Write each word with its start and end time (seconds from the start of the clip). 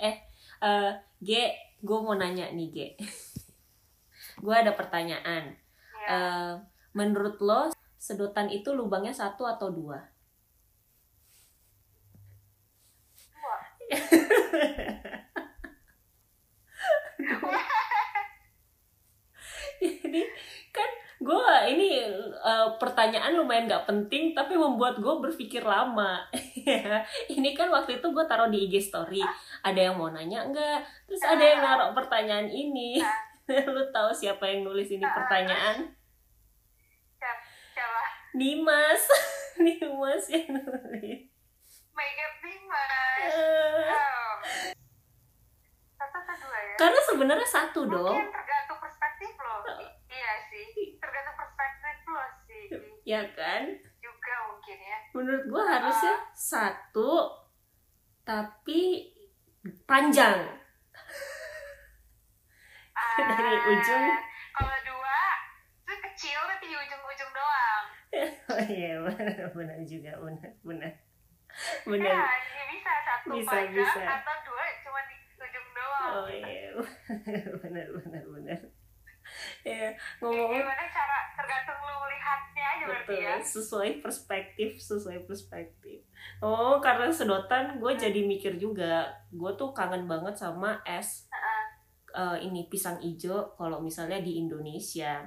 eh 0.00 0.16
uh, 0.62 0.92
G 1.20 1.52
gue 1.82 1.98
mau 2.00 2.14
nanya 2.16 2.50
nih 2.52 2.68
G 2.72 2.78
gue 4.44 4.54
ada 4.54 4.72
pertanyaan 4.76 5.56
ya. 6.04 6.08
uh, 6.08 6.52
menurut 6.96 7.40
lo 7.40 7.72
sedotan 7.96 8.48
itu 8.52 8.72
lubangnya 8.72 9.12
satu 9.12 9.44
atau 9.48 9.68
dua 9.72 10.00
Dua. 13.16 13.58
jadi 19.80 20.22
kan 20.72 20.90
gue 21.16 21.46
ini 21.72 21.88
uh, 22.44 22.76
pertanyaan 22.76 23.36
lumayan 23.36 23.68
gak 23.68 23.88
penting 23.88 24.36
tapi 24.36 24.56
membuat 24.56 25.00
gue 25.00 25.14
berpikir 25.20 25.64
lama 25.64 26.28
Ya, 26.66 26.98
ini 27.30 27.54
kan 27.54 27.70
waktu 27.70 28.02
itu 28.02 28.06
gue 28.10 28.24
taruh 28.26 28.50
di 28.50 28.66
IG 28.66 28.90
story 28.90 29.22
ada 29.62 29.78
yang 29.78 29.94
mau 29.94 30.10
nanya 30.10 30.42
enggak 30.42 30.82
terus 31.06 31.22
ada 31.22 31.38
yang 31.38 31.62
naruh 31.62 31.94
pertanyaan 31.94 32.50
ini 32.50 32.98
lu 33.74 33.82
tahu 33.94 34.10
siapa 34.10 34.42
yang 34.50 34.66
nulis 34.66 34.90
ini 34.90 35.06
pertanyaan 35.06 35.94
Siapa? 37.70 38.02
Dimas 38.34 39.02
Dimas 39.54 40.24
yang 40.34 40.58
nulis 40.58 41.30
up 41.96 42.34
Dimas. 42.42 43.32
Oh. 43.32 44.34
Satu 45.96 46.16
atau 46.18 46.34
dua 46.34 46.58
ya? 46.58 46.74
karena 46.76 47.00
sebenarnya 47.06 47.48
satu 47.48 47.80
dong 47.86 48.18
Mungkin 48.18 48.34
tergantung 48.34 48.78
perspektif 48.82 49.32
lo. 49.38 49.56
I- 49.80 49.94
iya 50.10 50.32
sih. 50.50 50.66
Tergantung 50.98 51.36
perspektif 51.38 51.96
lo 52.10 52.24
sih. 52.44 52.64
ya 53.06 53.22
kan 53.38 53.62
Juga 54.02 54.34
mungkin 54.50 54.78
ya. 54.82 54.98
menurut 55.14 55.44
gue 55.46 55.62
harusnya 55.62 56.14
satu 56.46 57.26
tapi 58.22 59.10
panjang 59.82 60.46
Dari 63.16 63.56
Ah, 63.56 63.66
ujung. 63.66 64.06
Kalau 64.52 64.78
dua, 64.82 65.18
itu 65.82 65.94
kecil 66.00 66.38
tapi 66.46 66.64
di 66.64 66.76
ujung-ujung 66.76 67.32
doang. 67.32 67.84
oh 68.52 68.60
iya 68.62 68.92
benar 69.02 69.48
benar 69.52 69.78
juga 69.84 70.12
benar 70.16 70.52
benar 70.62 70.92
Ya, 71.56 71.88
benar 71.88 72.20
ini 72.36 72.76
bisa 72.76 72.92
satu 73.00 73.32
Bisa, 73.32 73.48
panjang 73.48 73.72
bisa. 73.80 74.02
atau 74.04 74.36
dua 74.44 74.64
cuma 74.78 75.00
di 75.04 75.16
ujung 75.34 75.68
doang. 75.72 76.12
oh 76.14 76.28
iya 76.28 76.68
benar 77.64 77.86
benar 77.96 78.22
benar 78.28 78.60
ya 79.64 79.88
ngomong 80.20 80.52
Gimana 80.52 80.84
cara 80.86 81.18
tergantung 81.32 81.80
lu 81.80 81.94
melihatnya 81.98 82.64
aja 82.68 82.75
berarti 82.75 82.75
betul 82.86 83.18
ya. 83.18 83.34
sesuai 83.42 83.90
perspektif 84.00 84.78
sesuai 84.78 85.26
perspektif. 85.26 86.06
Oh 86.40 86.78
karena 86.78 87.10
sedotan 87.10 87.82
gue 87.82 87.92
jadi 87.98 88.24
mikir 88.24 88.56
juga 88.56 89.10
gue 89.34 89.52
tuh 89.58 89.74
kangen 89.74 90.06
banget 90.06 90.38
sama 90.38 90.80
es 90.86 91.26
Heeh. 91.28 91.64
eh, 92.16 92.38
ini 92.46 92.70
pisang 92.70 92.96
ijo 93.02 93.52
kalau 93.58 93.82
misalnya 93.82 94.22
di 94.22 94.38
Indonesia. 94.38 95.26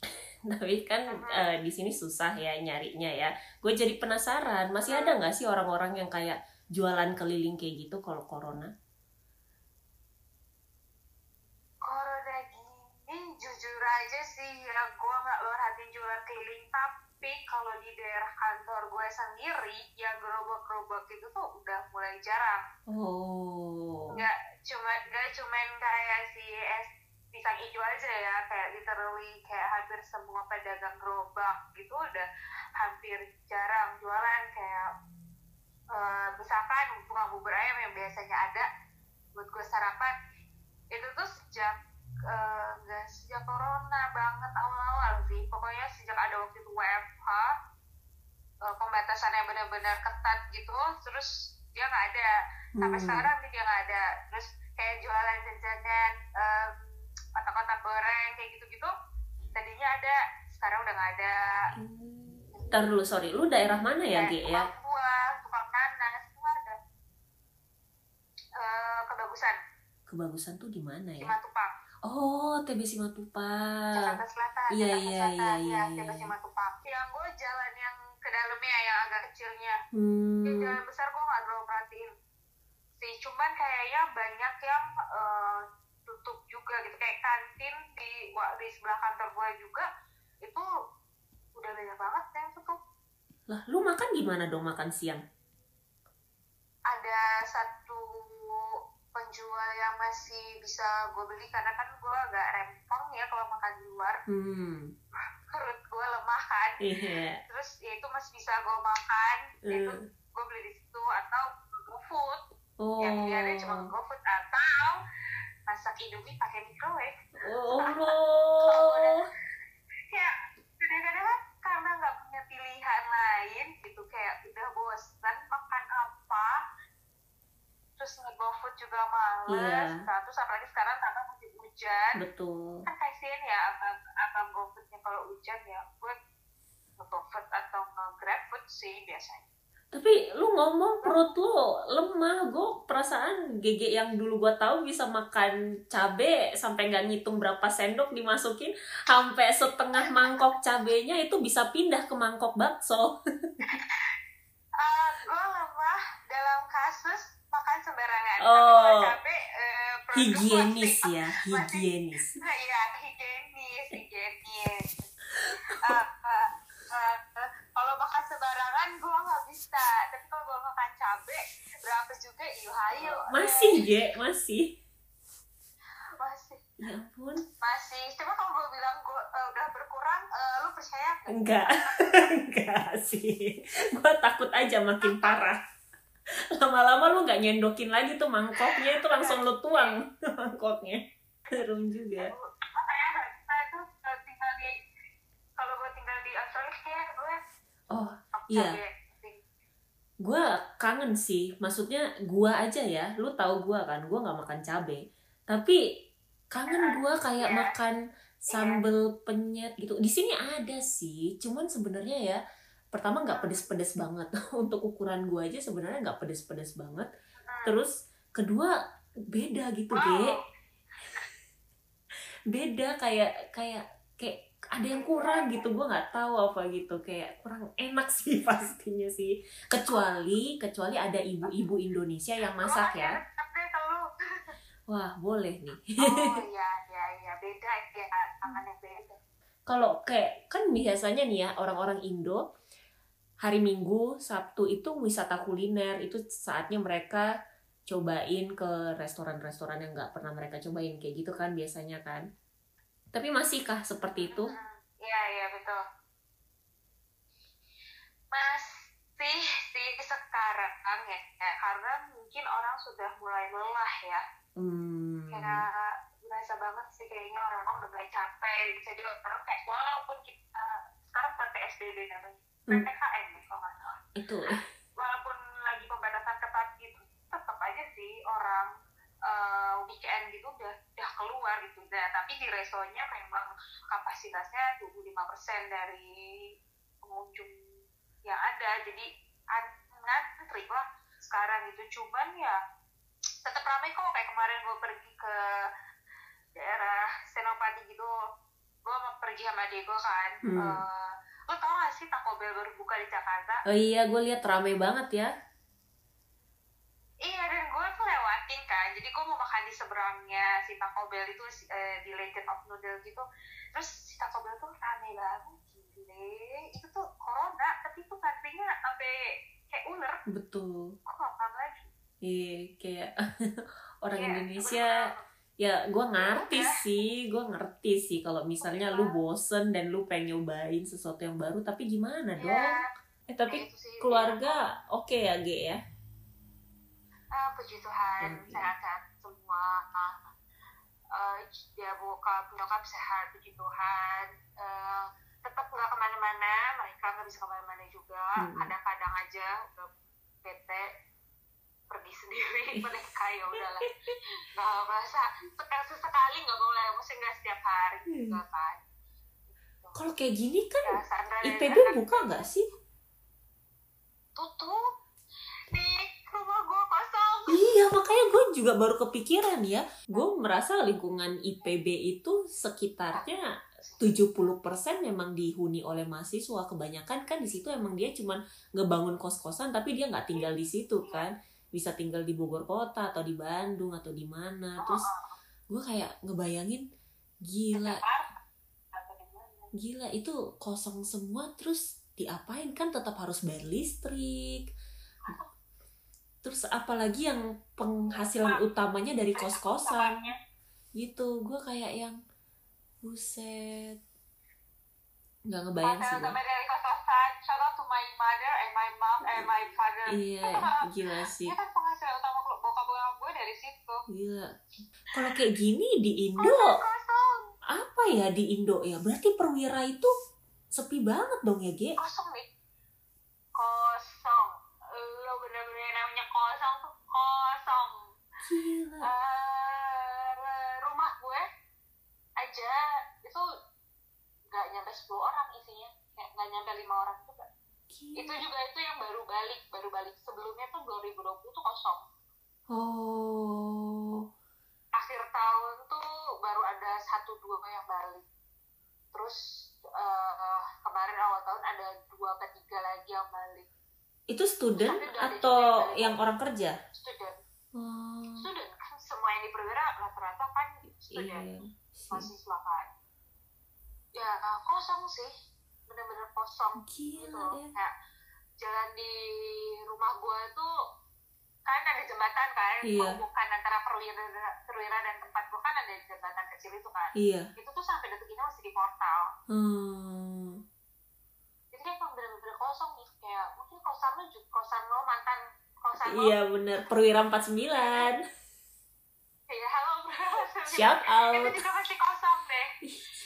Tapi 0.50 0.84
kan 0.84 1.06
eh, 1.30 1.62
di 1.62 1.70
sini 1.72 1.94
susah 1.94 2.34
ya 2.36 2.58
nyarinya 2.60 3.08
ya. 3.08 3.30
Gue 3.62 3.72
jadi 3.72 3.96
penasaran 3.96 4.74
masih 4.74 4.98
ada 4.98 5.16
nggak 5.16 5.32
sih 5.32 5.46
orang-orang 5.48 5.96
yang 5.96 6.10
kayak 6.12 6.42
jualan 6.70 7.14
keliling 7.18 7.58
kayak 7.58 7.88
gitu 7.88 7.98
kalau 7.98 8.22
Corona 8.30 8.70
keliling. 16.26 16.64
Tapi 16.72 17.32
kalau 17.48 17.74
di 17.84 17.90
daerah 17.96 18.32
kantor 18.36 18.82
gue 18.88 19.06
sendiri 19.12 19.78
yang 20.00 20.16
gerobak-gerobak 20.20 21.04
itu 21.12 21.26
tuh 21.30 21.46
udah 21.60 21.80
mulai 21.92 22.16
jarang. 22.24 22.64
Oh. 22.88 24.12
Nggak 24.16 24.50
cuma 24.60 24.92
nggak 25.08 25.28
cuman 25.32 25.68
kayak 25.80 26.20
si 26.36 26.44
es 26.52 27.00
pisang 27.30 27.56
hijau 27.62 27.80
aja 27.80 28.10
ya 28.10 28.36
kayak 28.50 28.74
literally 28.74 29.38
kayak 29.46 29.68
hampir 29.70 30.02
semua 30.02 30.42
pedagang 30.50 30.98
gerobak 30.98 31.70
gitu 31.78 31.94
udah 31.94 32.28
hampir 32.74 33.38
jarang 33.46 33.94
jualan 34.02 34.42
kayak 34.50 34.90
eh, 35.86 36.28
misalkan 36.34 36.86
bunga 37.06 37.30
bubur 37.30 37.54
ayam 37.54 37.78
yang 37.86 37.94
biasanya 37.94 38.34
ada 38.34 38.64
buat 39.32 39.46
gue 39.46 39.64
sarapan 39.64 40.26
itu 40.90 41.06
tuh 41.14 41.28
sejak 41.30 41.86
eh, 42.26 42.70
nggak 42.82 43.06
sejak 43.06 43.46
corona 43.46 44.02
banget 44.10 44.52
awal-awal 44.58 45.22
sih 45.30 45.46
pokoknya 45.46 45.86
sejak 45.86 46.18
ada 46.18 46.34
waktu 46.42 46.58
itu 46.58 46.70
WFH 46.74 47.30
pembatasannya 49.20 49.52
benar-benar 49.52 49.96
ketat 50.00 50.40
gitu 50.48 50.72
terus 51.04 51.28
dia 51.76 51.84
nggak 51.84 52.04
ada. 52.08 52.30
Sampai 52.72 52.96
Hmm. 52.96 53.04
sekarang 53.04 53.36
dia 53.44 53.60
nggak 53.60 53.80
ada. 53.84 54.04
Terus 54.32 54.46
kayak 54.72 54.96
jualan 55.04 55.38
jajanan 55.44 56.12
em, 56.32 56.70
kotak-kotak 57.28 57.78
goreng 57.84 58.30
kayak 58.32 58.48
gitu-gitu 58.56 58.90
tadinya 59.52 59.88
ada 59.92 60.16
sekarang 60.48 60.78
udah 60.80 60.94
nggak 60.96 61.10
ada. 61.20 61.36
Ntar 62.64 62.82
dulu 62.88 63.04
sorry 63.04 63.28
lu 63.28 63.44
daerah 63.44 63.76
mana 63.76 64.00
ya 64.00 64.24
Gi 64.24 64.40
ya? 64.48 64.64
buah 64.80 65.44
tukang 65.44 65.68
nanas 65.68 66.24
itu 66.24 66.40
ada. 66.40 66.74
Eh, 68.40 69.00
kebagusan. 69.04 69.56
Kebagusan 70.08 70.54
tuh 70.56 70.72
di 70.72 70.80
mana 70.80 71.12
ya? 71.12 71.28
Matupang 71.28 71.72
oh 72.00 72.56
TB 72.64 72.80
Simatupang. 72.80 73.92
Jakarta 73.92 74.24
Selatan 74.24 74.68
Iya, 74.72 74.96
iya, 74.96 74.96
iya, 74.96 75.28
ya 75.28 75.52
iya, 75.60 75.80
Tebas 75.92 76.16
iya. 76.16 76.24
Kecilnya. 79.40 79.76
Di 79.88 79.96
hmm. 80.52 80.60
jalan 80.60 80.84
besar 80.84 81.08
gue 81.08 81.22
nggak 81.24 81.42
terlalu 81.48 81.64
perhatiin 81.64 82.12
sih. 83.00 83.14
Cuman 83.24 83.50
kayaknya 83.56 84.02
banyak 84.12 84.54
yang 84.60 84.84
eh, 85.00 85.60
tutup 86.04 86.44
juga 86.44 86.84
gitu. 86.84 86.96
Kayak 87.00 87.24
kantin 87.24 87.76
di 87.96 88.36
di 88.36 88.66
sebelah 88.68 89.00
kantor 89.00 89.28
gue 89.32 89.48
juga 89.64 89.84
itu 90.44 90.64
udah 91.56 91.72
banyak 91.72 91.96
banget 91.96 92.24
yang 92.36 92.52
tutup. 92.52 92.80
Lah 93.48 93.64
lu 93.72 93.80
makan 93.80 94.08
gimana 94.12 94.44
dong 94.52 94.68
makan 94.68 94.92
siang? 94.92 95.24
Ada 96.84 97.20
satu 97.48 98.28
penjual 99.10 99.70
yang 99.80 99.96
masih 99.96 100.60
bisa 100.60 100.84
gue 101.16 101.24
beli 101.24 101.48
karena 101.48 101.72
kan 101.80 101.88
gue 101.96 102.14
agak 102.28 102.46
rempong 102.60 103.04
ya 103.16 103.24
kalau 103.32 103.48
makan 103.48 103.72
di 103.80 103.84
luar. 103.88 104.16
Hmm. 104.28 104.76
Perut 105.48 105.80
gue 105.80 106.06
lemah 106.12 106.42
kan 106.44 106.70
iya 106.78 107.49
terus 107.60 107.76
ya 107.84 107.92
itu 107.92 108.08
masih 108.08 108.32
bisa 108.40 108.56
gue 108.64 108.78
makan 108.80 109.36
itu 109.68 109.92
Eh, 109.92 110.08
gue 110.08 110.44
beli 110.48 110.60
di 110.64 110.72
situ 110.80 110.96
atau 110.96 111.44
GoFood. 111.92 112.56
Oh. 112.80 113.04
yang 113.04 113.28
dia 113.28 113.44
ada 113.44 113.52
cuma 113.60 113.84
GoFood 113.84 114.22
atau 114.24 115.04
masak 115.68 115.92
Indomie 116.00 116.40
pakai 116.40 116.64
microwave. 116.64 117.20
Oh 117.52 117.84
ya 120.16 120.30
kadang-kadang 120.56 121.24
kan 121.28 121.40
karena 121.60 121.90
nggak 122.00 122.14
punya 122.24 122.40
pilihan 122.48 123.04
lain 123.12 123.66
gitu 123.84 124.08
kayak 124.08 124.40
udah 124.48 124.66
bosan 124.72 125.36
makan 125.52 125.84
apa 125.84 126.48
terus 128.00 128.16
nge-GoFood 128.24 128.72
juga 128.80 129.04
males. 129.12 129.68
Iya. 129.68 130.00
nah, 130.08 130.24
terus 130.24 130.40
apalagi 130.40 130.64
sekarang 130.72 130.96
karena 130.96 131.20
musim 131.28 131.52
hujan. 131.60 132.24
Betul 132.24 132.80
kan 132.88 132.96
kasihan 132.96 133.40
ya 133.44 133.58
abang 133.68 134.00
abang 134.16 134.48
GoFoodnya 134.56 134.96
kalau 135.04 135.28
hujan 135.28 135.60
ya 135.68 135.84
gue 136.00 136.14
nge-GoFood 137.00 137.46
atau 137.48 137.82
nge-GrabFood 137.96 138.64
sih 138.68 139.08
biasanya 139.20 139.48
Tapi 139.90 140.12
lu 140.32 140.54
ngomong 140.54 141.02
perut 141.02 141.34
lu 141.34 141.50
lemah, 141.84 142.46
gue 142.46 142.68
perasaan 142.86 143.58
GG 143.58 143.90
yang 143.90 144.14
dulu 144.14 144.38
gue 144.38 144.54
tahu 144.54 144.86
bisa 144.86 145.02
makan 145.04 145.50
cabe 145.84 146.54
sampai 146.54 146.86
nggak 146.86 147.10
ngitung 147.10 147.36
berapa 147.36 147.66
sendok 147.66 148.14
dimasukin, 148.14 148.70
sampai 149.02 149.50
setengah 149.50 150.06
mangkok 150.08 150.62
cabenya 150.62 151.18
itu 151.18 151.34
bisa 151.42 151.74
pindah 151.74 152.06
ke 152.06 152.14
mangkok 152.14 152.54
bakso. 152.54 153.18
Eh, 154.72 155.10
gue 155.20 155.42
lemah 155.50 156.00
dalam 156.24 156.60
kasus 156.64 157.20
makan 157.46 157.78
sembarangan 157.82 158.38
Oh. 158.40 159.02
Cabe 159.02 159.36
produk 160.06 160.16
Higienis 160.16 160.94
masih- 160.96 161.12
ya, 161.12 161.26
higienis. 161.50 162.24
Iya 162.64 162.80
higienis 162.96 163.88
higienis 163.90 164.88
Eh, 165.82 165.92
eh, 165.92 166.48
eh, 166.88 167.16
eh, 167.36 167.48
kalau 167.70 167.94
makan 167.94 168.22
sembarangan 168.90 168.98
gue 168.98 169.26
nggak 169.30 169.44
bisa 169.46 169.86
tapi 170.10 170.24
kalau 170.26 170.42
gue 170.42 170.58
makan 170.58 170.90
cabe 170.98 171.38
berapa 171.78 172.12
juga 172.18 172.44
iyo 172.50 172.70
hayo 172.74 173.14
Masih, 173.30 173.72
G, 173.86 173.90
masih. 174.18 174.64
masih 176.18 176.58
Ya 176.80 176.96
ampun. 176.96 177.36
masih 177.36 178.04
cuma 178.16 178.32
kalau 178.34 178.50
gue 178.50 178.66
bilang 178.72 178.98
gue 179.00 179.20
eh, 179.30 179.46
udah 179.46 179.66
berkurang 179.70 180.22
eh, 180.26 180.54
lu 180.64 180.68
percaya 180.72 181.08
nggak? 181.12 181.28
Enggak, 181.30 181.68
enggak 182.40 182.90
sih. 182.98 183.60
Gue 183.92 184.12
takut 184.18 184.48
aja 184.48 184.80
makin 184.80 185.20
parah. 185.20 185.60
Lama-lama 186.50 187.12
lu 187.12 187.28
nggak 187.28 187.40
nyendokin 187.40 187.92
lagi 187.92 188.16
tuh 188.16 188.26
mangkoknya, 188.26 188.96
itu 188.96 189.06
langsung 189.06 189.44
lu 189.44 189.60
tuang 189.60 190.08
mangkoknya. 190.40 191.04
Serem 191.44 191.92
juga. 191.92 192.32
Oh, 197.90 198.06
Iya. 198.50 198.74
gue 200.20 200.44
kangen 200.76 201.16
sih 201.16 201.48
maksudnya 201.56 202.04
gue 202.28 202.50
aja 202.52 202.84
ya 202.84 203.16
lu 203.16 203.32
tahu 203.32 203.64
gue 203.64 203.78
kan 203.88 204.04
gue 204.04 204.18
nggak 204.20 204.38
makan 204.44 204.60
cabe. 204.60 205.08
Tapi 205.48 205.96
kangen 206.50 207.00
gue 207.00 207.12
kayak 207.16 207.48
Iya. 207.48 207.56
makan 207.56 207.94
sambel 208.36 209.16
penyet 209.24 209.72
gitu. 209.80 209.96
Di 209.96 210.10
sini 210.10 210.36
ada 210.36 210.76
sih 210.76 211.40
cuman 211.40 211.64
sebenarnya 211.64 212.18
ya 212.20 212.38
pertama 212.92 213.24
nggak 213.24 213.40
pedes-pedes 213.40 213.96
banget. 213.96 214.28
Untuk 214.60 214.84
ukuran 214.84 215.24
gue 215.24 215.40
aja 215.40 215.56
sebenarnya 215.56 216.04
nggak 216.04 216.20
pedes-pedes 216.20 216.76
banget. 216.76 217.08
Terus 217.64 218.10
kedua 218.34 218.76
beda 219.16 219.72
gitu 219.72 219.94
ge 219.96 220.36
beda 222.52 222.96
kayak 222.96 223.52
kayak 223.52 223.84
kayak 224.16 224.49
ada 224.68 224.84
yang 224.84 225.00
kurang 225.02 225.48
gitu 225.48 225.72
gue 225.72 225.84
nggak 225.88 226.12
tahu 226.12 226.34
apa 226.36 226.68
gitu. 226.68 226.94
Kayak 227.00 227.40
kurang 227.40 227.64
enak 227.74 228.08
sih 228.18 228.44
pastinya 228.44 229.08
sih. 229.08 229.40
Kecuali 229.66 230.60
kecuali 230.60 231.00
ada 231.00 231.16
ibu-ibu 231.16 231.80
Indonesia 231.80 232.36
yang 232.36 232.52
masak 232.52 233.00
ya. 233.00 233.16
wah 234.90 235.14
boleh 235.22 235.62
nih. 235.62 235.76
Oh 235.96 236.36
iya 236.52 236.70
iya 236.90 237.04
iya. 237.22 237.32
Beda 237.40 237.70
ya 237.94 238.06
beda. 238.76 239.16
kalau 239.64 240.02
kayak 240.02 240.50
kan 240.50 240.66
biasanya 240.74 241.30
nih 241.30 241.46
ya 241.46 241.50
orang-orang 241.54 242.02
Indo 242.02 242.58
hari 243.38 243.62
Minggu 243.62 244.18
Sabtu 244.18 244.66
itu 244.66 244.90
wisata 244.98 245.46
kuliner. 245.46 246.02
Itu 246.02 246.20
saatnya 246.26 246.82
mereka 246.82 247.38
cobain 247.86 248.46
ke 248.54 248.70
restoran-restoran 248.98 249.82
yang 249.82 249.94
nggak 249.94 250.10
pernah 250.10 250.34
mereka 250.34 250.58
cobain. 250.58 250.98
Kayak 250.98 251.14
gitu 251.22 251.32
kan 251.32 251.54
biasanya 251.54 252.02
kan 252.02 252.34
tapi 253.10 253.28
masihkah 253.28 253.82
seperti 253.82 254.30
itu 254.30 254.44
Hmm, 254.46 254.68
Iya 254.96 255.20
iya 255.30 255.46
betul. 255.50 255.82
Masih 258.30 258.78
sih 259.16 259.38
sekarang 260.00 260.74
ya 261.04 261.20
karena 261.58 261.92
mungkin 262.10 262.44
orang 262.46 262.76
sudah 262.78 263.10
mulai 263.16 263.48
lelah 263.48 263.94
ya. 264.02 264.22
hmm. 264.54 265.28
Kayak 265.28 265.94
berasa 266.20 266.54
banget 266.56 266.86
sih 266.90 267.06
kayaknya 267.06 267.40
orang-orang 267.40 267.76
udah 267.80 267.90
mulai 267.90 268.08
capek. 268.08 268.56
Jadi 268.80 269.00
orang 269.02 269.42
kayak 269.42 269.62
walaupun 269.66 270.18
kita 270.22 270.66
sekarang 271.04 271.30
bukan 271.34 271.48
PSBB 271.50 271.98
namanya, 272.06 272.40
Hmm. 272.60 272.80
PPKM 272.80 273.26
nih 273.34 273.44
kalau 273.44 273.58
nggak 273.58 273.74
salah. 273.74 273.98
itu 274.14 274.38
Walaupun 274.94 275.36
lagi 275.60 275.84
pembatasan 275.84 276.36
ketat 276.38 276.68
gitu, 276.76 277.00
tetap 277.26 277.58
aja 277.58 277.84
sih 277.90 278.12
orang 278.22 278.66
eh, 279.20 279.74
weekend 279.84 280.24
gitu 280.30 280.46
udah 280.46 280.74
udah 281.00 281.10
keluar 281.16 281.56
gitu. 281.64 281.80
Nah, 281.88 282.12
tapi 282.12 282.36
di 282.36 282.44
restonya 282.52 283.08
memang 283.08 283.56
kapasitasnya 283.88 284.84
25% 284.84 285.72
dari 285.72 286.52
pengunjung 287.00 287.52
yang 288.20 288.36
ada. 288.36 288.84
Jadi 288.84 289.16
an- 289.48 289.80
ngantri 290.04 290.68
lah 290.68 290.86
sekarang 291.16 291.72
gitu. 291.72 292.04
Cuman 292.04 292.36
ya 292.36 292.76
tetap 293.20 293.64
ramai 293.64 293.96
kok 293.96 294.12
kayak 294.12 294.28
kemarin 294.28 294.60
gue 294.60 294.76
pergi 294.76 295.10
ke 295.16 295.36
daerah 296.52 297.08
Senopati 297.30 297.88
gitu 297.88 298.10
gue 298.80 298.96
mau 298.96 299.16
pergi 299.20 299.42
sama 299.44 299.64
Diego 299.68 299.96
kan 299.96 300.30
Hmm. 300.40 300.56
Eh, 300.56 301.12
lo 301.46 301.54
tau 301.60 301.68
gak 301.68 301.92
sih 301.92 302.08
Taco 302.08 302.40
Bell 302.40 302.56
baru 302.56 302.72
buka 302.80 302.96
di 302.96 303.06
Jakarta 303.12 303.54
oh 303.68 303.76
iya 303.76 304.08
gue 304.08 304.20
lihat 304.24 304.40
rame 304.40 304.72
banget 304.80 305.08
ya 305.12 305.28
Iya 307.20 307.42
dan 307.44 307.59
kan, 308.90 308.98
jadi 308.98 309.08
gue 309.08 309.24
mau 309.24 309.38
makan 309.38 309.62
di 309.62 309.72
seberangnya 309.72 310.46
si 310.60 310.74
Taco 310.74 311.06
Bell 311.06 311.22
itu 311.24 311.40
eh, 311.68 312.02
di 312.02 312.10
Legend 312.10 312.42
of 312.44 312.66
Noodle 312.66 312.98
gitu. 313.00 313.22
Terus 313.70 313.86
si 313.86 314.14
Taco 314.16 314.42
Bell 314.42 314.58
tuh 314.58 314.74
rame 314.74 315.14
banget, 315.14 315.62
gile. 315.94 316.34
Itu 316.68 316.90
tuh 316.90 317.06
corona, 317.14 317.78
tapi 317.80 318.02
tuh 318.02 318.18
ngantrinya 318.18 318.68
sampai 318.80 319.12
kayak 319.64 319.84
ular. 319.86 320.14
betul 320.26 320.98
Kok 320.98 321.14
makan 321.16 321.50
lagi? 321.54 321.82
iya 322.18 322.56
kayak 322.76 323.10
orang 324.04 324.18
Iya, 324.18 324.28
Indonesia 324.28 324.88
ya 325.54 325.74
gue 325.86 326.04
ngerti 326.06 326.58
Udah. 326.58 326.76
sih 326.82 327.08
gue 327.26 327.44
ngerti 327.46 327.92
sih 327.96 328.18
kalau 328.20 328.44
misalnya 328.44 328.90
lu 328.90 329.08
bosen 329.08 329.70
dan 329.70 329.88
lu 329.88 330.04
pengen 330.04 330.36
nyobain 330.36 330.82
sesuatu 330.82 331.20
yang 331.20 331.36
baru 331.36 331.60
tapi 331.60 331.84
gimana 331.86 332.32
Iya, 332.34 332.42
dong 332.42 332.76
eh 333.24 333.36
tapi 333.36 333.56
itu 333.62 333.76
sih. 333.78 333.96
keluarga 333.98 334.52
oke 334.90 335.14
ya 335.14 335.38
Ge 335.38 335.58
ya 335.66 335.78
Ah, 337.30 337.54
puji 337.54 337.78
Tuhan, 337.78 338.28
Oke. 338.42 338.50
sehat-sehat 338.50 339.02
semua. 339.22 339.66
Eh, 341.10 341.38
dia 341.74 341.94
bokap, 341.98 342.50
nyokap 342.54 342.82
sehat, 342.82 343.34
puji 343.34 343.54
Tuhan. 343.54 344.26
Eh, 344.58 345.04
tetap 345.40 345.66
nggak 345.70 345.88
ke 345.88 345.96
mana-mana, 345.96 346.54
mereka 346.82 347.14
nggak 347.14 347.26
bisa 347.26 347.38
ke 347.42 347.48
mana-mana 347.48 347.84
juga. 347.88 348.26
Hmm. 348.34 348.54
Kadang-kadang 348.58 349.12
aja 349.14 349.46
udah 349.72 349.88
bete 350.42 351.10
pergi 351.90 352.12
sendiri 352.22 352.78
mereka 352.78 353.24
ya 353.34 353.44
udahlah 353.50 353.82
nggak 353.82 354.74
merasa 354.86 355.20
sekali 355.42 355.82
sesekali 355.90 356.38
nggak 356.46 356.60
boleh 356.62 356.86
mesti 356.94 357.12
nggak 357.18 357.34
setiap 357.42 357.60
hari 357.66 357.98
juga 358.06 358.40
kan 358.46 358.76
kalau 359.90 360.12
kayak 360.14 360.38
gini 360.38 360.70
kan 360.70 360.82
ya 360.86 361.02
IPB 361.50 361.74
anak 361.74 361.96
buka 361.98 362.16
nggak 362.30 362.44
sih 362.46 362.62
tutup 364.30 364.94
di 365.74 365.86
rumah 366.30 366.62
gua 366.62 366.82
kosong 366.86 367.38
Iya, 367.50 367.90
makanya 367.90 368.19
gue 368.30 368.44
juga 368.54 368.78
baru 368.78 368.96
kepikiran 368.96 369.60
ya. 369.66 369.82
Gue 370.06 370.38
merasa 370.38 370.80
lingkungan 370.86 371.42
IPB 371.42 371.86
itu 372.16 372.46
sekitarnya 372.46 373.58
70% 374.00 374.32
memang 375.04 375.34
dihuni 375.36 375.82
oleh 375.82 376.06
mahasiswa. 376.06 376.64
Kebanyakan 376.70 377.26
kan 377.26 377.38
di 377.42 377.50
situ 377.50 377.68
emang 377.68 377.98
dia 377.98 378.14
cuman 378.14 378.40
ngebangun 378.72 379.18
kos-kosan 379.18 379.74
tapi 379.74 379.98
dia 379.98 380.08
nggak 380.08 380.30
tinggal 380.30 380.54
di 380.54 380.64
situ 380.64 381.04
kan. 381.10 381.36
Bisa 381.70 381.94
tinggal 381.98 382.22
di 382.22 382.32
Bogor 382.34 382.64
kota 382.64 383.10
atau 383.10 383.20
di 383.20 383.34
Bandung 383.34 383.92
atau 383.92 384.14
di 384.14 384.24
mana. 384.24 384.80
Terus 384.86 385.04
gue 385.70 385.82
kayak 385.82 386.22
ngebayangin 386.26 386.90
gila, 387.40 387.94
gila 389.70 390.08
itu 390.12 390.34
kosong 390.58 391.06
semua 391.06 391.54
terus 391.56 392.02
diapain 392.18 392.74
kan 392.76 392.92
tetap 392.92 393.16
harus 393.16 393.40
bayar 393.46 393.64
listrik. 393.64 394.76
Terus 396.40 396.64
apalagi 396.68 397.28
yang 397.28 397.60
penghasilan 397.76 398.64
utamanya 398.64 399.12
dari 399.12 399.36
kos-kosan 399.36 400.24
gitu. 400.96 401.44
Gue 401.44 401.60
kayak 401.60 401.92
yang 401.92 402.14
buset. 403.04 404.00
Nggak 405.44 405.60
ngebayang 405.68 406.00
sih. 406.00 406.16
Hotel 406.16 406.32
dari 406.32 406.64
kos-kosan 406.64 407.30
shout 407.40 407.60
out 407.60 407.74
to 407.76 407.84
my 407.88 408.04
mother 408.16 408.52
and 408.64 408.72
my 408.76 408.88
mom 409.00 409.20
and 409.24 409.44
my 409.48 409.62
father 409.72 410.06
Iya, 410.12 410.48
gila 410.92 411.20
sih. 411.24 411.48
Dia 411.48 411.56
kan 411.56 411.68
penghasilan 411.72 412.14
utama 412.20 412.38
bokap 412.44 412.84
bokap 412.88 413.14
gue 413.20 413.30
dari 413.36 413.54
situ 413.56 413.96
Gila. 414.12 414.48
Kalau 415.12 415.30
kayak 415.36 415.52
gini 415.56 415.88
di 416.04 416.28
Indo, 416.28 416.60
apa 417.60 418.02
ya 418.12 418.32
di 418.32 418.56
Indo 418.56 418.80
ya? 418.84 418.96
Berarti 419.00 419.36
perwira 419.36 419.84
itu 419.84 420.08
sepi 420.70 421.02
banget 421.02 421.40
dong 421.42 421.58
ya, 421.58 421.74
Ge? 421.74 421.98
kosong 421.98 422.30
nih 422.30 422.46
kosong 423.50 424.48
lo 425.26 425.32
bener-bener 425.42 425.90
namanya 425.92 426.24
kosong 426.30 426.74
tuh 426.78 426.94
kosong 427.04 427.90
Eh, 428.50 430.30
rumah 430.82 431.10
gue 431.22 431.42
aja 432.34 432.74
itu 433.22 433.42
nggak 434.50 434.66
nyampe 434.74 434.90
10 434.90 435.14
orang 435.14 435.46
isinya. 435.54 435.90
Nggak 436.18 436.48
nyampe 436.50 436.70
lima 436.82 436.94
orang 437.06 437.18
juga. 437.22 437.46
Itu 437.86 438.26
Gila. 438.26 438.42
juga 438.42 438.58
itu 438.66 438.78
yang 438.82 438.98
baru 438.98 439.22
balik 439.22 439.60
baru 439.70 439.88
balik. 439.94 440.14
Sebelumnya 440.18 440.66
tuh 440.74 440.82
2020 440.82 441.54
tuh 441.54 441.62
kosong. 441.62 442.00
Oh. 442.70 444.30
akhir 444.90 445.22
tahun 445.34 445.76
tuh 445.90 446.10
baru 446.38 446.62
ada 446.62 446.92
satu 447.02 447.38
dua 447.42 447.58
yang 447.66 447.86
balik. 447.86 448.26
Terus 449.10 449.36
eh, 449.86 450.60
kemarin 450.82 451.18
awal 451.18 451.40
tahun 451.46 451.62
ada 451.66 451.86
dua 452.10 452.34
atau 452.38 452.48
tiga 452.54 452.78
lagi 452.82 453.10
yang 453.10 453.26
balik. 453.30 453.68
Itu 454.26 454.46
student 454.46 454.98
atau 455.18 455.90
yang 455.94 456.14
yang 456.14 456.18
orang 456.18 456.38
kerja? 456.38 456.78
student. 456.94 457.36
Oh. 457.74 458.29
Yang 459.40 459.48
di 459.48 459.50
perwira 459.50 459.84
rata-rata 459.96 460.44
kan 460.46 460.68
student 460.94 461.48
Iya. 461.48 461.64
sih. 461.90 462.06
mahasiswa 462.06 462.56
kan 462.60 462.86
ya 464.12 464.28
eh, 464.28 464.58
kosong 464.62 465.02
sih 465.06 465.32
bener-bener 465.82 466.28
kosong 466.30 466.84
gitu 466.84 467.24
Gila 467.24 467.56
ya. 467.56 467.72
kayak 467.72 467.94
jalan 468.54 468.88
di 468.92 469.12
rumah 469.82 470.12
gue 470.14 470.38
tuh 470.52 470.76
kan 471.62 471.80
ada 471.82 472.02
jembatan 472.02 472.48
kan 472.52 472.76
Iya. 472.82 473.00
menghubungkan 473.00 473.48
antara 473.50 473.80
perwira 473.80 474.24
perwira 474.62 474.96
dan 474.98 475.16
tempat 475.18 475.44
gue 475.46 475.56
kan 475.58 475.74
ada 475.74 475.92
jembatan 475.98 476.46
kecil 476.52 476.72
itu 476.74 476.90
kan 476.90 477.10
Iya. 477.12 477.42
itu 477.50 477.70
tuh 477.70 477.80
sampai 477.82 478.12
detik 478.12 478.28
ini 478.28 478.38
masih 478.38 478.60
di 478.60 478.72
portal 478.72 479.22
Hmm. 479.46 480.68
jadi 481.70 481.80
kayak 481.82 482.12
bener-bener 482.12 482.56
kosong 482.56 482.92
nih 482.94 483.08
kayak 483.18 483.56
mungkin 483.56 483.80
kosan 483.80 484.12
lo 484.14 484.24
juga 484.26 484.48
kosan 484.52 484.82
lo 484.84 484.98
mantan 485.02 485.38
kosan 485.74 486.08
lo 486.10 486.20
Iya 486.22 486.40
bener. 486.46 486.78
Perwira 486.84 487.24
49. 487.24 488.20
Ya 489.50 489.68
halo 489.68 489.92
bro. 490.06 490.30
Shout 490.62 491.00
itu 491.06 491.10
out. 491.10 491.54
juga 491.58 491.70
masih 491.74 491.96
kosong 491.98 492.38
deh. 492.46 492.68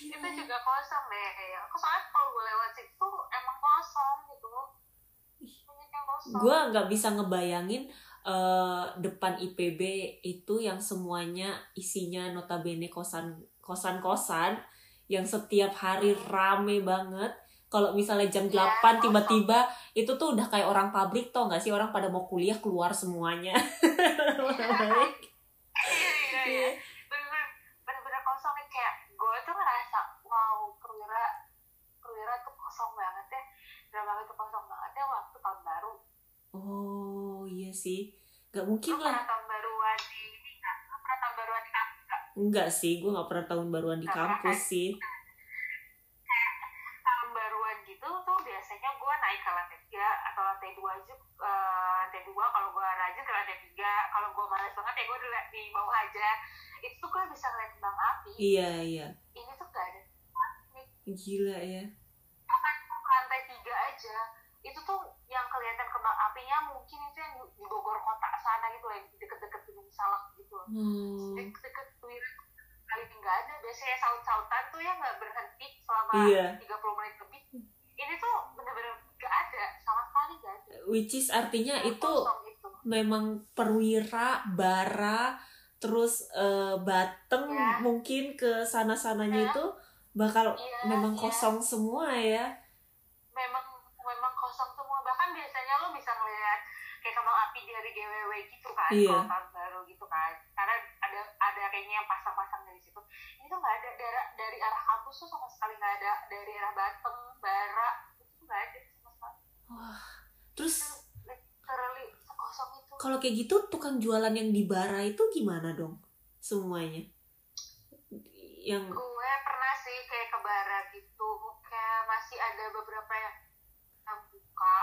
Itu 0.08 0.26
juga 0.32 0.56
kosong 0.64 1.04
deh 1.12 1.30
ya 1.52 1.58
aku 1.68 1.76
soalnya 1.76 2.08
kalau 2.08 2.28
gue 2.32 2.44
lewat 2.48 2.70
situ 2.72 3.08
emang 3.28 3.58
kosong 3.60 4.18
gitu. 4.32 4.48
Gue 6.40 6.56
nggak 6.72 6.88
bisa 6.88 7.12
ngebayangin 7.12 7.92
eh, 8.24 8.84
depan 9.04 9.36
IPB 9.36 9.80
itu 10.24 10.54
yang 10.64 10.80
semuanya 10.80 11.52
isinya 11.76 12.32
notabene 12.32 12.88
kosan 12.88 13.44
kosan 13.60 14.00
kosan 14.00 14.56
yang 15.12 15.28
setiap 15.28 15.76
hari 15.76 16.16
rame 16.32 16.80
banget. 16.80 17.36
Kalau 17.68 17.90
misalnya 17.90 18.30
jam 18.30 18.46
Iya, 18.46 18.70
8 18.86 19.02
tiba-tiba 19.02 19.66
itu 19.98 20.06
tuh 20.14 20.38
udah 20.38 20.46
kayak 20.46 20.70
orang 20.70 20.94
pabrik 20.94 21.34
tau 21.34 21.50
gak 21.50 21.58
sih? 21.58 21.74
Orang 21.74 21.90
pada 21.90 22.06
mau 22.06 22.22
kuliah 22.22 22.54
keluar 22.62 22.94
semuanya. 22.94 23.50
Iya 25.84 26.42
iya 26.46 26.68
iya 26.70 26.70
bener-bener 27.10 27.48
bener-bener 27.82 28.22
kosong 28.22 28.54
nih 28.56 28.68
kayak 28.70 28.94
gue 29.10 29.36
tuh 29.44 29.54
ngerasa 29.54 29.98
wow 30.24 30.70
perwira 30.78 31.24
perwira 31.98 32.34
tuh 32.46 32.54
kosong 32.56 32.92
banget 32.94 33.26
drama 33.94 34.26
itu 34.26 34.34
kosong 34.34 34.66
banget 34.66 34.90
ya 34.98 35.04
waktu 35.06 35.36
tahun 35.38 35.60
baru. 35.62 35.92
Oh 36.58 37.46
iya 37.46 37.70
sih. 37.70 38.10
Nggak 38.50 38.66
mungkin 38.66 38.98
pernah 38.98 39.22
lah. 39.22 39.22
tahun 39.22 39.46
baruan 39.46 39.98
di 40.10 40.18
ini 40.34 40.50
nggak? 40.58 40.76
Pernah 40.90 41.18
tahun 41.22 41.34
baruan 41.38 41.62
di 41.62 41.70
kampus 41.70 42.02
nggak? 42.02 42.22
enggak 42.34 42.68
sih 42.74 42.92
gue 42.98 43.10
nggak 43.14 43.28
pernah 43.30 43.46
tahun 43.46 43.66
baruan 43.70 43.98
di 44.02 44.08
pernah, 44.10 44.42
kampus 44.42 44.58
sih. 44.66 44.98
Tahun 47.06 47.28
baruan 47.30 47.76
gitu 47.86 48.08
tuh 48.26 48.38
biasanya 48.42 48.90
gue 48.98 49.14
naik 49.22 49.40
ke 49.46 49.50
lantai 49.54 49.78
tiga 49.86 50.08
atau 50.34 50.42
lantai 50.42 50.70
dua 50.74 50.90
aja 50.98 51.14
eh, 51.14 51.94
lantai 52.02 52.22
dua. 52.26 52.44
Kalau 52.50 52.68
gue 52.74 52.82
rajin 52.82 53.22
ke 53.22 53.30
lantai 53.30 53.56
tiga. 53.62 53.94
Kalau 54.10 54.28
gue 54.34 54.44
males 54.50 54.74
banget 54.74 54.94
ya 54.98 55.04
gue 55.06 55.18
di, 55.22 55.28
di 55.54 55.62
bawah 55.70 55.94
aja. 56.02 56.28
Itu 56.82 56.98
tuh 56.98 57.08
gue 57.14 57.22
bisa 57.30 57.46
ngeliat 57.46 57.70
kembang 57.78 57.94
api. 57.94 58.30
Iya 58.42 58.70
iya. 58.82 59.06
Ini 59.38 59.52
tuh 59.54 59.70
gak 59.70 59.86
ada. 59.86 60.02
Gila 61.04 61.60
ya 61.62 61.84
mungkin 66.84 67.00
itu 67.02 67.18
yang 67.18 67.32
di- 67.34 67.64
Bogor 67.64 67.96
kota 67.98 68.28
sana 68.36 68.68
gitu 68.70 68.86
yang 68.86 69.04
deket-deket 69.10 69.60
Gunung 69.64 69.88
Salak 69.88 70.36
gitu 70.36 70.56
Hmm. 70.68 71.32
deket-deket 71.34 71.88
Wira 71.98 72.30
kali 72.84 73.02
ini 73.02 73.14
nggak 73.16 73.36
ada 73.38 73.52
biasanya 73.58 73.96
saut-sautan 73.96 74.64
tuh 74.68 74.78
ya 74.78 74.92
nggak 74.94 75.16
berhenti 75.16 75.66
selama 75.80 76.12
Iya. 76.22 76.46
30 76.54 76.68
menit 76.94 77.14
lebih 77.18 77.40
ini 77.94 78.14
tuh 78.14 78.36
bener-bener 78.52 78.92
gak 79.16 79.32
ada 79.32 79.64
sama 79.80 80.02
sekali 80.04 80.34
gak 80.38 80.54
ada 80.54 80.74
which 80.84 81.14
is 81.14 81.32
artinya 81.32 81.80
itu 81.80 82.12
itu 82.44 82.68
memang 82.84 83.24
perwira 83.50 84.28
bara 84.52 85.40
terus 85.78 86.28
eh, 86.30 86.76
bateng 86.78 87.48
Ya. 87.48 87.80
mungkin 87.80 88.34
ke 88.34 88.60
sana 88.62 88.92
sananya 88.94 89.40
Ya. 89.40 89.48
itu 89.48 89.64
bakal 90.12 90.52
Iya, 90.52 90.78
memang 90.86 91.16
iya. 91.16 91.20
kosong 91.22 91.58
semua 91.58 92.12
ya 92.12 92.52
memang 93.30 93.64
biasanya 95.74 95.90
lo 95.90 95.98
bisa 95.98 96.12
ngeliat 96.14 96.60
kayak 97.02 97.14
kembang 97.18 97.38
api 97.50 97.60
dari 97.66 97.90
GWW 97.90 98.32
gitu 98.46 98.70
kan 98.72 98.90
Iya. 98.94 99.10
kalau 99.10 99.26
tahun 99.26 99.46
baru 99.50 99.80
gitu 99.90 100.06
kan. 100.06 100.32
Karena 100.54 100.74
ada 101.02 101.20
ada 101.42 101.62
kayaknya 101.68 101.94
yang 101.98 102.06
pasang-pasang 102.08 102.62
dari 102.62 102.78
situ. 102.78 103.00
Ini 103.42 103.50
tuh 103.50 103.58
nggak 103.58 103.74
ada 103.82 103.90
dari 103.98 104.20
dari 104.38 104.58
arah 104.62 104.82
kampus 104.86 105.16
tuh 105.18 105.28
sama 105.28 105.50
sekali 105.50 105.74
nggak 105.74 105.94
ada. 105.98 106.12
Dari 106.30 106.52
arah 106.54 106.72
Bateng 106.78 107.18
Bara 107.42 107.90
itu 108.22 108.42
nggak 108.46 108.60
ada 108.70 108.78
sama 108.86 109.10
sekali. 109.10 109.38
Wah 109.74 110.02
terus 110.54 110.76
literally 111.26 112.06
sekosong 112.22 112.70
itu. 112.78 112.94
kalau 112.94 113.16
kayak 113.18 113.34
gitu 113.42 113.54
tukang 113.66 113.98
jualan 113.98 114.30
yang 114.30 114.54
di 114.54 114.62
bara 114.70 115.02
itu 115.02 115.18
gimana 115.34 115.74
dong 115.74 115.98
semuanya? 116.38 117.02
Yang 118.64 118.94
gue 118.94 119.30
pernah 119.42 119.74
sih 119.82 119.98
kayak 120.06 120.30
ke 120.30 120.38
Bara 120.38 120.80
gitu. 120.94 121.30
Kayak 121.66 122.00
masih 122.06 122.38
ada 122.38 122.64
beberapa 122.70 123.12
yang 123.18 123.34
buka 124.30 124.78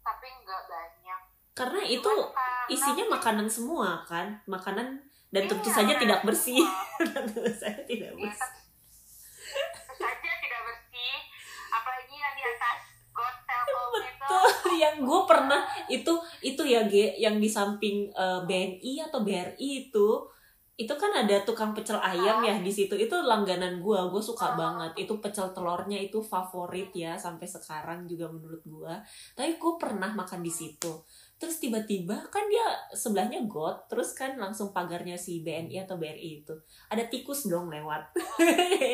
tapi 0.00 0.26
nggak 0.42 0.62
banyak 0.66 1.20
karena 1.60 1.80
itu 1.84 2.08
Cuman 2.08 2.72
isinya 2.72 3.04
makanan 3.10 3.46
semua 3.46 4.00
kan? 4.02 4.32
Makanan 4.46 4.96
dan 5.28 5.44
tentu 5.44 5.68
Iya, 5.68 5.76
saja 5.76 5.94
tidak 5.94 6.20
bersih. 6.22 6.64
tentu 7.14 7.44
saja 7.52 7.82
tidak 7.82 8.12
bersih. 8.14 8.48
tentu 9.76 9.94
saja 9.94 10.30
tidak 10.36 10.60
bersih. 10.62 11.14
Apalagi 11.70 12.14
yang 12.16 12.32
di 12.32 12.42
atas 12.44 12.78
got 13.10 13.36
telkom 13.44 13.90
itu 13.98 14.08
Betul, 14.30 14.74
yang 14.76 14.96
gue 15.00 15.20
pernah 15.24 15.60
itu 15.86 16.12
itu 16.40 16.62
ya 16.64 16.86
G 16.86 16.94
yang 17.16 17.36
di 17.36 17.46
samping 17.46 18.08
eh, 18.08 18.40
BNI 18.40 18.92
atau 19.04 19.20
BRI 19.20 19.58
itu 19.84 20.08
itu 20.74 20.94
kan 20.96 21.12
ada 21.12 21.44
tukang 21.44 21.76
pecel 21.76 22.00
ayam 22.00 22.40
ya 22.40 22.56
di 22.56 22.72
situ. 22.72 22.96
Itu 22.96 23.20
langganan 23.20 23.78
gue 23.78 24.00
gue 24.08 24.22
suka 24.24 24.46
Ah. 24.46 24.56
banget. 24.56 25.04
Itu 25.04 25.20
pecel 25.20 25.52
telurnya 25.52 26.00
itu 26.00 26.18
favorit 26.18 26.88
ya 26.90 27.14
sampai 27.14 27.44
sekarang 27.44 28.06
juga 28.06 28.26
menurut 28.26 28.62
gue 28.64 28.94
tapi 29.30 29.54
gue 29.54 29.72
pernah 29.76 30.08
makan 30.10 30.40
di 30.40 30.48
situ 30.48 31.04
terus 31.40 31.56
tiba-tiba 31.56 32.20
kan 32.28 32.44
dia 32.52 32.66
sebelahnya 32.92 33.48
got 33.48 33.88
terus 33.88 34.12
kan 34.12 34.36
langsung 34.36 34.76
pagarnya 34.76 35.16
si 35.16 35.40
BNI 35.40 35.88
atau 35.88 35.96
BRI 35.96 36.44
itu. 36.44 36.54
Ada 36.92 37.08
tikus 37.08 37.48
dong 37.48 37.72
lewat. 37.72 38.12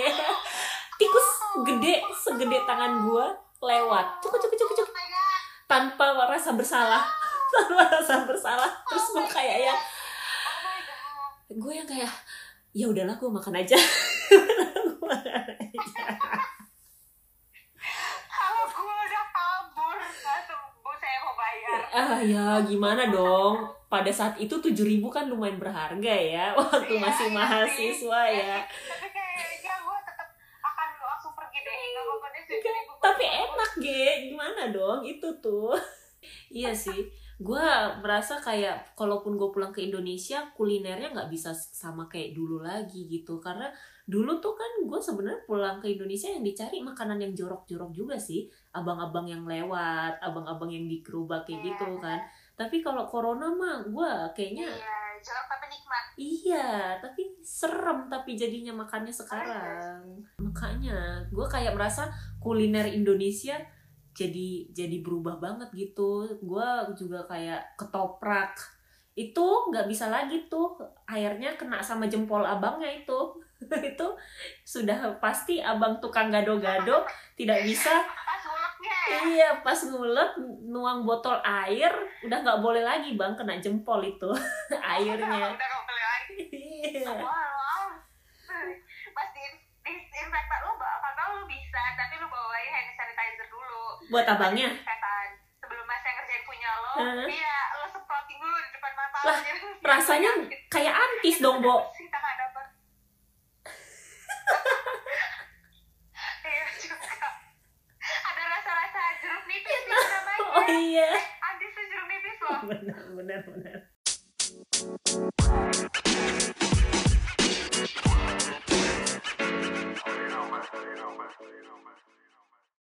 Tikus 1.00 1.28
gede 1.66 2.00
segede 2.16 2.56
tangan 2.64 3.04
gue 3.04 3.26
lewat. 3.60 4.22
Cukup 4.24 4.38
cukup 4.40 4.56
cukup 4.56 4.74
cukup 4.80 4.94
Oh 5.66 6.14
tanpa 6.14 6.30
rasa 6.30 6.54
bersalah. 6.54 7.02
Tanpa 7.52 7.82
rasa 7.90 8.26
bersalah. 8.26 8.70
Terus 8.90 9.06
gue 9.14 9.26
kayak 9.26 9.58
yang 9.70 9.80
oh 11.50 11.54
gue 11.54 11.72
yang 11.74 11.86
kayak 11.86 12.10
ya 12.74 12.86
udahlah 12.90 13.14
gue 13.14 13.30
makan 13.30 13.54
aja. 13.54 13.78
Gua 14.98 15.14
makan 15.14 15.46
aja. 15.46 15.80
kalau 18.26 18.64
gue 18.66 18.94
udah 19.06 19.24
kabur 19.30 19.98
langsung 20.02 20.62
bu 20.82 20.90
saya 20.98 21.18
mau 21.22 21.34
bayar 21.38 21.85
ah 21.96 22.20
ya 22.20 22.60
gimana 22.62 23.08
dong? 23.08 23.56
Pada 23.86 24.10
saat 24.10 24.34
itu 24.36 24.52
7000 24.52 25.00
kan 25.08 25.24
lumayan 25.30 25.56
berharga 25.56 26.12
ya 26.12 26.46
waktu 26.58 26.92
Iya, 26.92 27.00
masih 27.00 27.28
iya. 27.30 27.36
mahasiswa 27.38 28.20
sih. 28.28 28.38
ya. 28.42 28.56
Tapi 28.66 29.08
kayaknya 29.08 29.74
gue 29.80 29.98
tetap 30.04 30.28
akan 30.60 30.88
langsung 31.00 31.32
pergi 31.32 31.58
deh. 31.62 31.76
Nggak 31.92 32.04
apa-apa 32.04 32.26
deh 32.28 32.42
tujuh 32.50 32.70
ribu 32.72 32.92
tapi 32.98 33.24
enak 33.24 33.70
ge. 33.78 34.04
Gimana 34.30 34.62
dong 34.70 35.00
itu 35.04 35.28
tuh? 35.40 35.72
Iya 36.50 36.74
sih. 36.74 37.06
Gue 37.38 37.62
merasa 38.02 38.40
kayak 38.40 38.96
kalaupun 38.98 39.38
gue 39.38 39.48
pulang 39.54 39.70
ke 39.70 39.84
Indonesia 39.84 40.50
kulinernya 40.56 41.14
nggak 41.14 41.30
bisa 41.30 41.54
sama 41.54 42.10
kayak 42.10 42.34
dulu 42.34 42.64
lagi 42.64 43.06
gitu. 43.06 43.38
Karena 43.38 43.70
dulu 44.06 44.38
tuh 44.38 44.54
kan 44.54 44.86
gue 44.86 45.00
sebenarnya 45.02 45.42
pulang 45.44 45.82
ke 45.82 45.90
Indonesia 45.90 46.30
yang 46.30 46.46
dicari 46.46 46.78
makanan 46.78 47.18
yang 47.18 47.34
jorok-jorok 47.34 47.90
juga 47.90 48.14
sih 48.14 48.46
abang-abang 48.70 49.26
yang 49.26 49.42
lewat 49.42 50.22
abang-abang 50.22 50.70
yang 50.70 50.86
di 50.86 51.02
gerobak 51.02 51.42
kayak 51.42 51.58
Iya. 51.58 51.66
gitu 51.74 51.86
kan 51.98 52.20
tapi 52.54 52.78
kalau 52.80 53.02
corona 53.10 53.50
mah 53.50 53.82
gue 53.82 54.10
kayaknya 54.32 54.70
iya 54.70 54.94
jorok 55.18 55.46
tapi 55.50 55.66
nikmat 55.68 56.04
Iya, 56.16 56.96
tapi 57.04 57.28
serem 57.44 58.08
tapi 58.08 58.40
jadinya 58.40 58.72
makannya 58.72 59.12
sekarang. 59.12 60.00
Makanya 60.40 61.28
gue 61.28 61.44
kayak 61.44 61.76
merasa 61.76 62.08
kuliner 62.40 62.88
Indonesia 62.88 63.60
jadi 64.16 64.72
jadi 64.72 65.04
berubah 65.04 65.36
banget 65.36 65.68
gitu. 65.76 66.24
Gue 66.40 66.64
juga 66.96 67.28
kayak 67.28 67.76
ketoprak 67.76 68.56
itu 69.16 69.46
nggak 69.72 69.88
bisa 69.88 70.12
lagi 70.12 70.44
tuh 70.52 70.76
airnya 71.08 71.56
kena 71.56 71.80
sama 71.80 72.04
jempol 72.04 72.44
abangnya 72.44 72.92
itu. 72.92 73.40
Itu 73.96 74.12
sudah 74.68 75.16
pasti 75.16 75.64
abang 75.64 75.96
tukang 75.96 76.28
gado-gado 76.28 77.08
tidak 77.40 77.64
bisa. 77.64 78.04
Pas 78.04 78.44
ya. 78.84 79.18
Iya 79.24 79.48
pas 79.64 79.80
ngulek 79.88 80.36
nuang 80.68 81.08
botol 81.08 81.40
air 81.40 81.88
udah 82.28 82.38
nggak 82.44 82.60
boleh 82.60 82.84
lagi 82.84 83.16
bang 83.16 83.32
kena 83.32 83.56
jempol 83.56 84.04
itu 84.04 84.28
airnya 84.92 85.56
udah 85.56 85.56
gak 85.56 85.84
boleh 85.88 86.04
lagi. 86.04 86.38
Iya. 86.52 87.16
Wow, 87.16 87.96
pas 89.16 89.28
di 89.32 89.44
disinfektan 89.88 90.60
lu 90.60 90.76
apa 90.76 91.08
bisa 91.48 91.82
tapi 91.96 92.14
lu 92.20 92.28
bawain 92.28 92.70
hand 92.76 92.92
sanitizer 92.92 93.48
dulu. 93.48 94.04
Buat 94.12 94.28
abangnya? 94.36 94.68
Sebelum 95.64 95.84
mas 95.88 96.04
yang 96.04 96.16
ngerjain 96.20 96.42
punya 96.44 96.70
lo. 96.84 96.92
Iya 97.24 97.55
Lah, 99.26 99.38
rasanya 99.82 100.30
kayak 100.70 100.94
antis 100.94 101.42
dong 101.42 101.58
bo 101.58 101.82